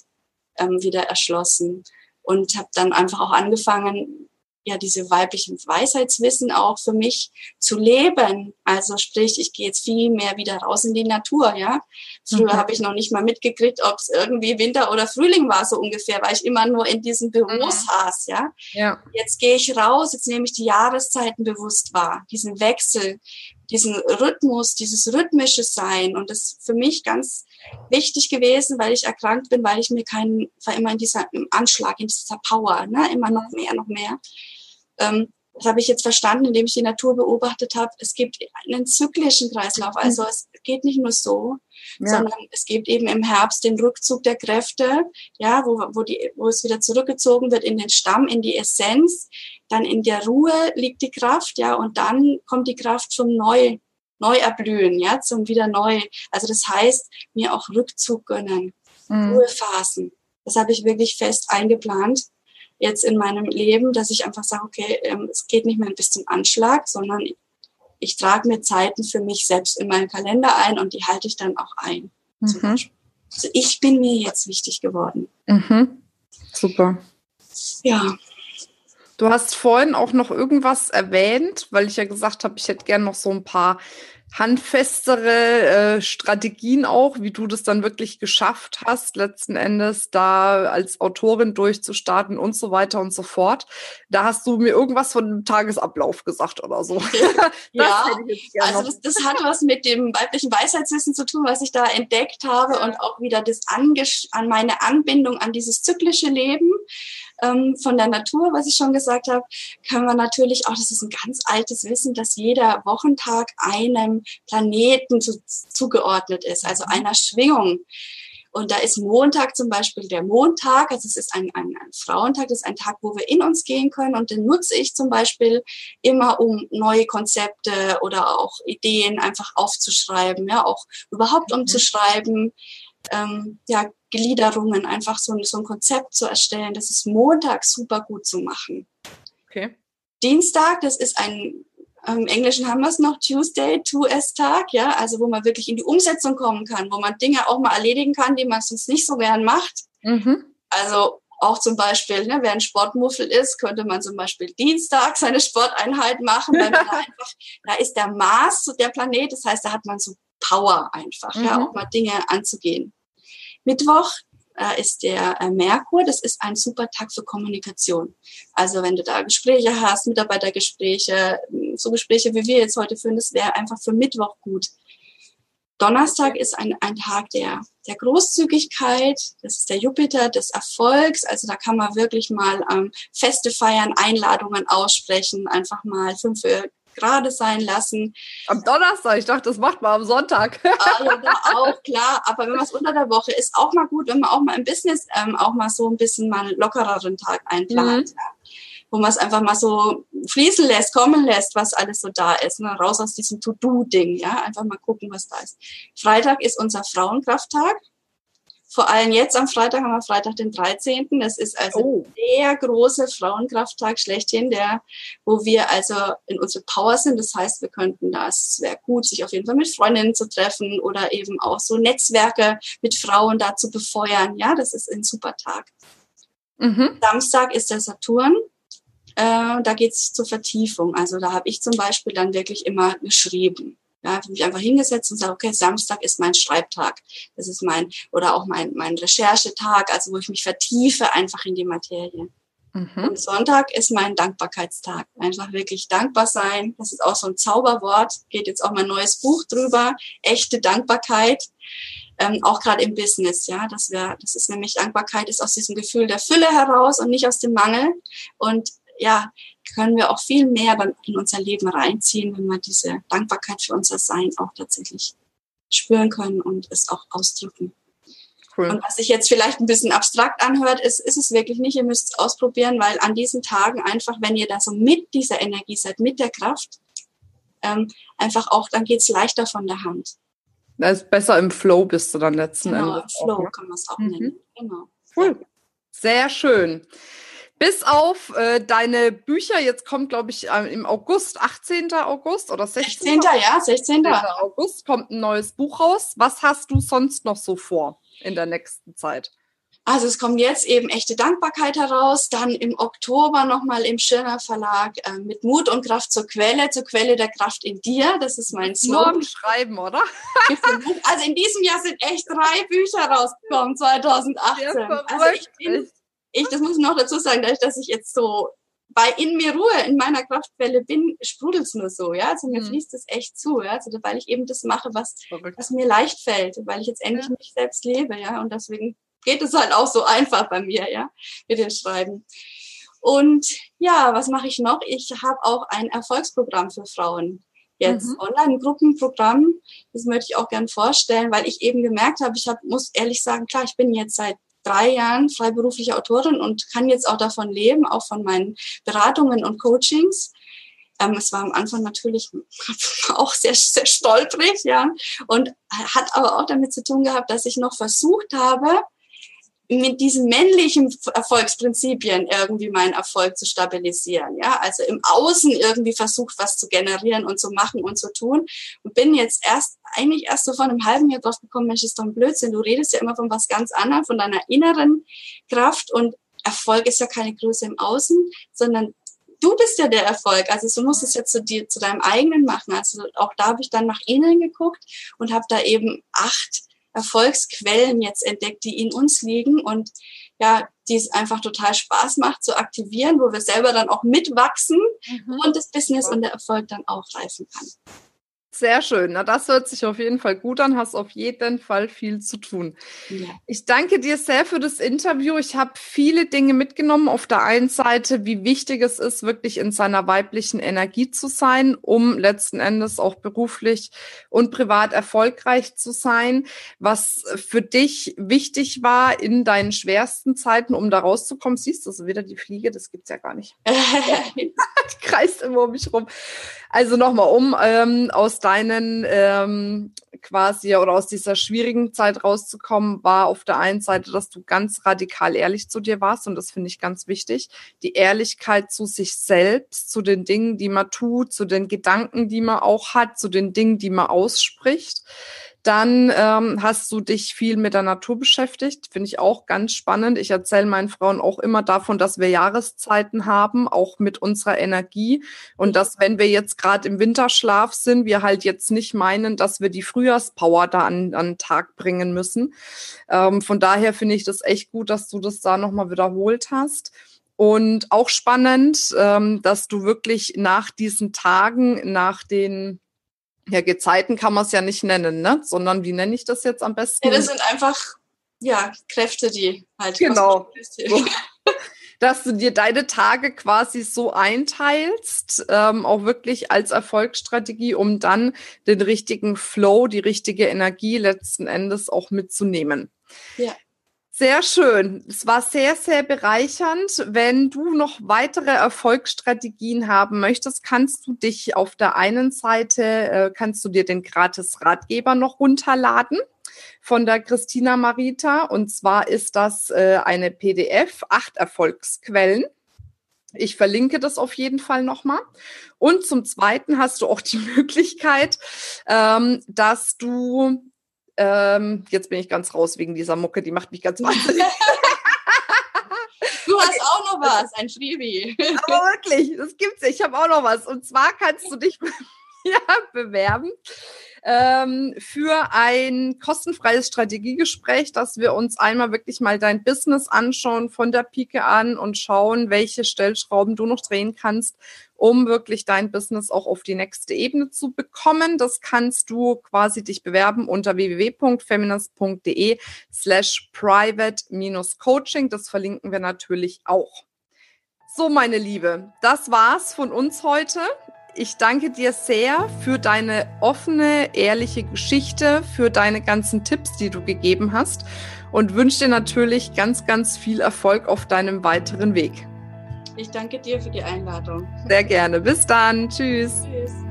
[0.56, 1.82] ähm, wieder erschlossen
[2.22, 4.29] und habe dann einfach auch angefangen,
[4.64, 8.54] ja diese weiblichen Weisheitswissen auch für mich zu leben.
[8.64, 11.80] Also sprich, ich gehe jetzt viel mehr wieder raus in die Natur, ja.
[12.28, 12.56] Früher mhm.
[12.56, 16.20] habe ich noch nicht mal mitgekriegt, ob es irgendwie Winter oder Frühling war, so ungefähr,
[16.22, 17.86] weil ich immer nur in diesen Büros mhm.
[17.88, 18.52] saß, ja.
[18.72, 19.02] ja.
[19.12, 23.18] Jetzt gehe ich raus, jetzt nehme ich die Jahreszeiten bewusst wahr, diesen Wechsel,
[23.70, 26.16] diesen Rhythmus, dieses rhythmische Sein.
[26.16, 27.44] Und das für mich ganz
[27.90, 31.46] wichtig gewesen, weil ich erkrankt bin, weil ich mir keinen, war immer in dieser im
[31.50, 34.18] Anschlag, in dieser Power, ne, immer noch mehr, noch mehr.
[34.98, 37.90] Ähm, das habe ich jetzt verstanden, indem ich die Natur beobachtet habe.
[37.98, 39.96] Es gibt einen zyklischen Kreislauf.
[39.96, 41.56] Also es geht nicht nur so,
[41.98, 42.06] ja.
[42.06, 45.04] sondern es gibt eben im Herbst den Rückzug der Kräfte,
[45.38, 49.28] ja, wo, wo, die, wo es wieder zurückgezogen wird in den Stamm, in die Essenz.
[49.68, 53.78] Dann in der Ruhe liegt die Kraft, ja, und dann kommt die Kraft zum Neu,
[54.20, 56.00] Neuerblühen, ja, zum wieder neu.
[56.30, 58.72] Also das heißt, mir auch Rückzug gönnen,
[59.08, 59.32] mhm.
[59.32, 60.12] Ruhephasen.
[60.44, 62.24] Das habe ich wirklich fest eingeplant
[62.80, 66.10] jetzt in meinem Leben, dass ich einfach sage, okay, ähm, es geht nicht mehr bis
[66.10, 67.20] zum Anschlag, sondern
[67.98, 71.36] ich trage mir Zeiten für mich selbst in meinen Kalender ein und die halte ich
[71.36, 72.10] dann auch ein.
[72.40, 72.78] Mhm.
[73.32, 75.28] Also ich bin mir jetzt wichtig geworden.
[75.46, 76.02] Mhm.
[76.52, 76.98] Super.
[77.84, 78.16] Ja.
[79.20, 83.04] Du hast vorhin auch noch irgendwas erwähnt, weil ich ja gesagt habe, ich hätte gern
[83.04, 83.78] noch so ein paar
[84.32, 91.02] handfestere äh, Strategien auch, wie du das dann wirklich geschafft hast, letzten Endes da als
[91.02, 93.66] Autorin durchzustarten und so weiter und so fort.
[94.08, 97.02] Da hast du mir irgendwas von dem Tagesablauf gesagt oder so.
[97.72, 98.06] ja,
[98.60, 102.44] also das, das, hat was mit dem weiblichen Weisheitswissen zu tun, was ich da entdeckt
[102.44, 106.70] habe und auch wieder das Ange an meine Anbindung an dieses zyklische Leben
[107.42, 109.44] ähm, von der Natur, was ich schon gesagt habe,
[109.88, 115.20] können wir natürlich auch, das ist ein ganz altes Wissen, dass jeder Wochentag einem Planeten
[115.20, 116.92] zu, zugeordnet ist, also mhm.
[116.92, 117.80] einer Schwingung.
[118.52, 122.48] Und da ist Montag zum Beispiel der Montag, also es ist ein, ein, ein Frauentag,
[122.48, 125.08] das ist ein Tag, wo wir in uns gehen können und den nutze ich zum
[125.08, 125.62] Beispiel
[126.02, 131.60] immer, um neue Konzepte oder auch Ideen einfach aufzuschreiben, ja, auch überhaupt mhm.
[131.60, 132.52] umzuschreiben,
[133.10, 136.74] ähm, ja, Gliederungen, einfach so, so ein Konzept zu erstellen.
[136.74, 138.86] Das ist Montag super gut zu machen.
[139.48, 139.76] Okay.
[140.22, 141.64] Dienstag, das ist ein,
[142.06, 145.84] im Englischen haben wir es noch, Tuesday, 2S-Tag, ja, also wo man wirklich in die
[145.84, 149.16] Umsetzung kommen kann, wo man Dinge auch mal erledigen kann, die man sonst nicht so
[149.16, 149.84] gern macht.
[150.02, 150.44] Mhm.
[150.68, 155.40] Also auch zum Beispiel, ne, wer ein Sportmuffel ist, könnte man zum Beispiel Dienstag seine
[155.40, 157.32] Sporteinheit machen, weil man da einfach,
[157.64, 161.44] da ist der Mars, der Planet, das heißt, da hat man so Power einfach, mhm.
[161.44, 162.92] ja, auch mal Dinge anzugehen.
[163.64, 164.10] Mittwoch
[164.60, 166.04] äh, ist der äh, Merkur.
[166.04, 168.14] Das ist ein super Tag für Kommunikation.
[168.52, 171.38] Also wenn du da Gespräche hast, Mitarbeitergespräche,
[171.76, 174.66] so Gespräche wie wir jetzt heute führen, das wäre einfach für Mittwoch gut.
[175.78, 181.46] Donnerstag ist ein, ein Tag der, der Großzügigkeit, das ist der Jupiter des Erfolgs, also
[181.46, 186.44] da kann man wirklich mal ähm, Feste feiern, Einladungen aussprechen, einfach mal fünf
[186.96, 188.14] gerade sein lassen.
[188.46, 190.60] Am Donnerstag, ich dachte, das macht man am Sonntag.
[190.64, 192.22] ah, ja, da auch, klar.
[192.24, 194.56] Aber wenn man es unter der Woche ist, auch mal gut, wenn man auch mal
[194.56, 198.10] im Business ähm, auch mal so ein bisschen mal einen lockereren Tag einplant.
[198.10, 198.16] Mhm.
[198.16, 198.52] Ja.
[198.92, 202.58] Wo man es einfach mal so fließen lässt, kommen lässt, was alles so da ist.
[202.58, 202.70] Ne?
[202.70, 204.42] Raus aus diesem To-Do-Ding, ja.
[204.44, 205.58] Einfach mal gucken, was da ist.
[205.96, 207.76] Freitag ist unser Frauenkrafttag.
[208.72, 211.08] Vor allem jetzt am Freitag haben wir Freitag den 13.
[211.18, 212.06] Das ist also oh.
[212.16, 214.80] der große Frauenkrafttag schlechthin, der,
[215.24, 217.18] wo wir also in unserer Power sind.
[217.18, 220.78] Das heißt, wir könnten das, wäre gut, sich auf jeden Fall mit Freundinnen zu treffen
[220.78, 224.38] oder eben auch so Netzwerke mit Frauen da zu befeuern.
[224.38, 225.66] Ja, das ist ein super Tag.
[226.58, 226.96] Mhm.
[227.00, 228.36] Samstag ist der Saturn.
[229.16, 230.94] Äh, da geht's zur Vertiefung.
[230.94, 233.79] Also da habe ich zum Beispiel dann wirklich immer geschrieben.
[234.02, 237.00] Ja, habe mich einfach hingesetzt und sage, okay, Samstag ist mein Schreibtag.
[237.36, 241.54] Das ist mein, oder auch mein, mein Recherchetag, also wo ich mich vertiefe einfach in
[241.54, 242.28] die Materie.
[242.72, 243.08] Mhm.
[243.08, 245.06] Und Sonntag ist mein Dankbarkeitstag.
[245.18, 246.74] Einfach wirklich dankbar sein.
[246.78, 248.14] Das ist auch so ein Zauberwort.
[248.30, 249.94] Geht jetzt auch mein neues Buch drüber.
[250.22, 251.42] Echte Dankbarkeit.
[252.18, 255.74] Ähm, auch gerade im Business, ja, das wäre, das ist nämlich Dankbarkeit ist aus diesem
[255.74, 257.94] Gefühl der Fülle heraus und nicht aus dem Mangel.
[258.36, 258.68] Und
[259.00, 259.32] ja,
[259.74, 263.74] können wir auch viel mehr dann in unser Leben reinziehen, wenn wir diese Dankbarkeit für
[263.74, 265.14] unser Sein auch tatsächlich
[265.70, 267.72] spüren können und es auch ausdrücken.
[268.56, 268.68] Cool.
[268.68, 271.76] Und was sich jetzt vielleicht ein bisschen abstrakt anhört, ist, ist es wirklich nicht.
[271.76, 275.40] Ihr müsst es ausprobieren, weil an diesen Tagen einfach, wenn ihr da so mit dieser
[275.40, 276.80] Energie seid, mit der Kraft,
[277.62, 280.16] ähm, einfach auch, dann geht es leichter von der Hand.
[280.78, 283.16] Das ist besser im Flow bist du dann letzten genau, Endes.
[283.16, 283.50] Flow auch, ne?
[283.52, 284.06] kann man es auch mhm.
[284.08, 284.40] nennen.
[284.58, 284.88] Genau.
[285.16, 285.46] Cool.
[285.90, 286.86] Sehr schön.
[287.60, 291.92] Bis auf äh, deine Bücher, jetzt kommt, glaube ich, äh, im August, 18.
[291.92, 293.20] August oder 16.
[293.20, 293.38] 16.
[293.38, 294.02] ja, 16.
[294.02, 294.06] 16.
[294.06, 296.14] August kommt ein neues Buch raus.
[296.16, 299.30] Was hast du sonst noch so vor in der nächsten Zeit?
[299.84, 304.94] Also es kommt jetzt eben echte Dankbarkeit heraus, dann im Oktober nochmal im Schirner Verlag
[305.04, 308.16] äh, mit Mut und Kraft zur Quelle, zur Quelle der Kraft in dir.
[308.20, 309.12] Das ist mein Slogan.
[309.12, 310.02] Morgen schreiben, oder?
[311.02, 314.64] also in diesem Jahr sind echt drei Bücher rausgekommen, 2018.
[314.64, 315.90] Ja, also ich bin
[316.32, 318.48] ich, das muss ich noch dazu sagen, dadurch, dass ich jetzt so
[318.92, 322.30] bei in mir Ruhe, in meiner Kraftquelle bin, sprudelt es nur so, ja.
[322.30, 322.66] Also mir mhm.
[322.66, 323.72] fließt es echt zu, ja.
[323.72, 325.14] Also weil ich eben das mache, was,
[325.56, 327.34] was mir leicht fällt, weil ich jetzt endlich ja.
[327.38, 328.40] mich selbst lebe, ja.
[328.40, 331.10] Und deswegen geht es halt auch so einfach bei mir, ja,
[331.48, 332.24] mit dem Schreiben.
[333.00, 333.46] Und
[333.78, 334.80] ja, was mache ich noch?
[334.86, 337.42] Ich habe auch ein Erfolgsprogramm für Frauen.
[337.78, 338.18] Jetzt mhm.
[338.18, 339.54] Online-Gruppenprogramm.
[339.92, 343.22] Das möchte ich auch gern vorstellen, weil ich eben gemerkt habe, ich hab, muss ehrlich
[343.22, 347.50] sagen, klar, ich bin jetzt seit drei Jahren freiberufliche Autorin und kann jetzt auch davon
[347.50, 350.32] leben, auch von meinen Beratungen und Coachings.
[351.00, 352.30] Ähm, es war am Anfang natürlich
[353.14, 354.86] auch sehr, sehr stolprig, ja,
[355.26, 358.82] und hat aber auch damit zu tun gehabt, dass ich noch versucht habe,
[359.70, 364.36] mit diesen männlichen Erfolgsprinzipien irgendwie meinen Erfolg zu stabilisieren.
[364.42, 368.46] Ja, also im Außen irgendwie versucht, was zu generieren und zu machen und zu tun.
[368.82, 371.96] Und bin jetzt erst, eigentlich erst so vor einem halben Jahr drauf gekommen, Mensch, ist
[371.98, 372.50] doch ein Blödsinn.
[372.50, 375.04] Du redest ja immer von was ganz anderem, von deiner inneren
[375.48, 378.16] Kraft und Erfolg ist ja keine Größe im Außen,
[378.52, 378.94] sondern
[379.40, 380.50] du bist ja der Erfolg.
[380.50, 382.72] Also du musst es ja zu dir, zu deinem eigenen machen.
[382.74, 384.82] Also auch da habe ich dann nach innen geguckt
[385.18, 389.90] und habe da eben acht Erfolgsquellen jetzt entdeckt, die in uns liegen und
[390.38, 394.80] ja, die es einfach total Spaß macht zu aktivieren, wo wir selber dann auch mitwachsen
[395.06, 395.40] mhm.
[395.44, 397.68] und das Business und der Erfolg dann auch reifen kann.
[398.52, 399.12] Sehr schön.
[399.12, 400.76] Na, das hört sich auf jeden Fall gut an.
[400.76, 402.76] Hast auf jeden Fall viel zu tun.
[403.08, 403.28] Ja.
[403.46, 405.38] Ich danke dir sehr für das Interview.
[405.38, 407.08] Ich habe viele Dinge mitgenommen.
[407.08, 411.76] Auf der einen Seite, wie wichtig es ist, wirklich in seiner weiblichen Energie zu sein,
[411.80, 413.92] um letzten Endes auch beruflich
[414.30, 416.46] und privat erfolgreich zu sein.
[416.80, 421.56] Was für dich wichtig war in deinen schwersten Zeiten, um da rauszukommen.
[421.56, 423.54] Siehst du, so wieder die Fliege, das gibt's ja gar nicht.
[424.36, 424.52] die
[425.02, 426.08] kreist immer um mich rum.
[426.68, 433.26] Also nochmal um, ähm, aus deinen ähm, quasi oder aus dieser schwierigen Zeit rauszukommen, war
[433.26, 436.66] auf der einen Seite, dass du ganz radikal ehrlich zu dir warst und das finde
[436.66, 437.48] ich ganz wichtig.
[437.84, 442.40] Die Ehrlichkeit zu sich selbst, zu den Dingen, die man tut, zu den Gedanken, die
[442.40, 445.04] man auch hat, zu den Dingen, die man ausspricht.
[445.62, 450.16] Dann ähm, hast du dich viel mit der Natur beschäftigt, finde ich auch ganz spannend.
[450.16, 455.22] Ich erzähle meinen Frauen auch immer davon, dass wir Jahreszeiten haben, auch mit unserer Energie.
[455.58, 459.60] Und dass, wenn wir jetzt gerade im Winterschlaf sind, wir halt jetzt nicht meinen, dass
[459.60, 462.54] wir die Frühjahrspower da an, den Tag bringen müssen.
[463.10, 466.92] Ähm, von daher finde ich das echt gut, dass du das da nochmal wiederholt hast.
[467.36, 472.80] Und auch spannend, ähm, dass du wirklich nach diesen Tagen, nach den
[473.50, 475.40] ja, Gezeiten kann man es ja nicht nennen, ne?
[475.44, 477.08] Sondern wie nenne ich das jetzt am besten?
[477.08, 477.96] Ja, das sind einfach
[478.40, 479.98] ja Kräfte, die halt.
[479.98, 480.50] Genau.
[481.98, 488.32] Dass du dir deine Tage quasi so einteilst, ähm, auch wirklich als Erfolgsstrategie, um dann
[488.66, 492.90] den richtigen Flow, die richtige Energie letzten Endes auch mitzunehmen.
[493.36, 493.54] Ja.
[494.20, 495.02] Sehr schön.
[495.08, 497.06] Es war sehr, sehr bereichernd.
[497.06, 503.30] Wenn du noch weitere Erfolgsstrategien haben möchtest, kannst du dich auf der einen Seite, äh,
[503.34, 506.18] kannst du dir den gratis Ratgeber noch runterladen
[506.82, 508.44] von der Christina Marita.
[508.44, 512.44] Und zwar ist das äh, eine PDF, acht Erfolgsquellen.
[513.32, 515.20] Ich verlinke das auf jeden Fall nochmal.
[515.78, 518.38] Und zum Zweiten hast du auch die Möglichkeit,
[518.86, 520.62] ähm, dass du
[521.22, 524.42] ähm, jetzt bin ich ganz raus wegen dieser Mucke, die macht mich ganz wahnsinnig.
[526.46, 528.36] Du hast auch noch was, ein Freebie.
[528.66, 529.82] Aber wirklich, das gibt's.
[529.82, 530.66] Ich habe auch noch was.
[530.66, 531.78] Und zwar kannst du dich
[532.44, 532.58] ja,
[532.94, 533.52] bewerben
[534.22, 540.92] ähm, für ein kostenfreies Strategiegespräch, dass wir uns einmal wirklich mal dein Business anschauen von
[540.92, 544.56] der Pike an und schauen, welche Stellschrauben du noch drehen kannst,
[544.94, 548.36] um wirklich dein Business auch auf die nächste Ebene zu bekommen.
[548.36, 552.58] Das kannst du quasi dich bewerben unter www.feminist.de
[552.92, 555.30] slash private-coaching.
[555.30, 557.04] Das verlinken wir natürlich auch.
[557.96, 560.60] So, meine Liebe, das war's von uns heute.
[561.14, 567.02] Ich danke dir sehr für deine offene, ehrliche Geschichte, für deine ganzen Tipps, die du
[567.04, 567.84] gegeben hast
[568.32, 572.12] und wünsche dir natürlich ganz, ganz viel Erfolg auf deinem weiteren Weg.
[572.96, 574.46] Ich danke dir für die Einladung.
[574.68, 575.20] Sehr gerne.
[575.20, 575.88] Bis dann.
[575.88, 576.42] Tschüss.
[576.44, 576.89] Tschüss.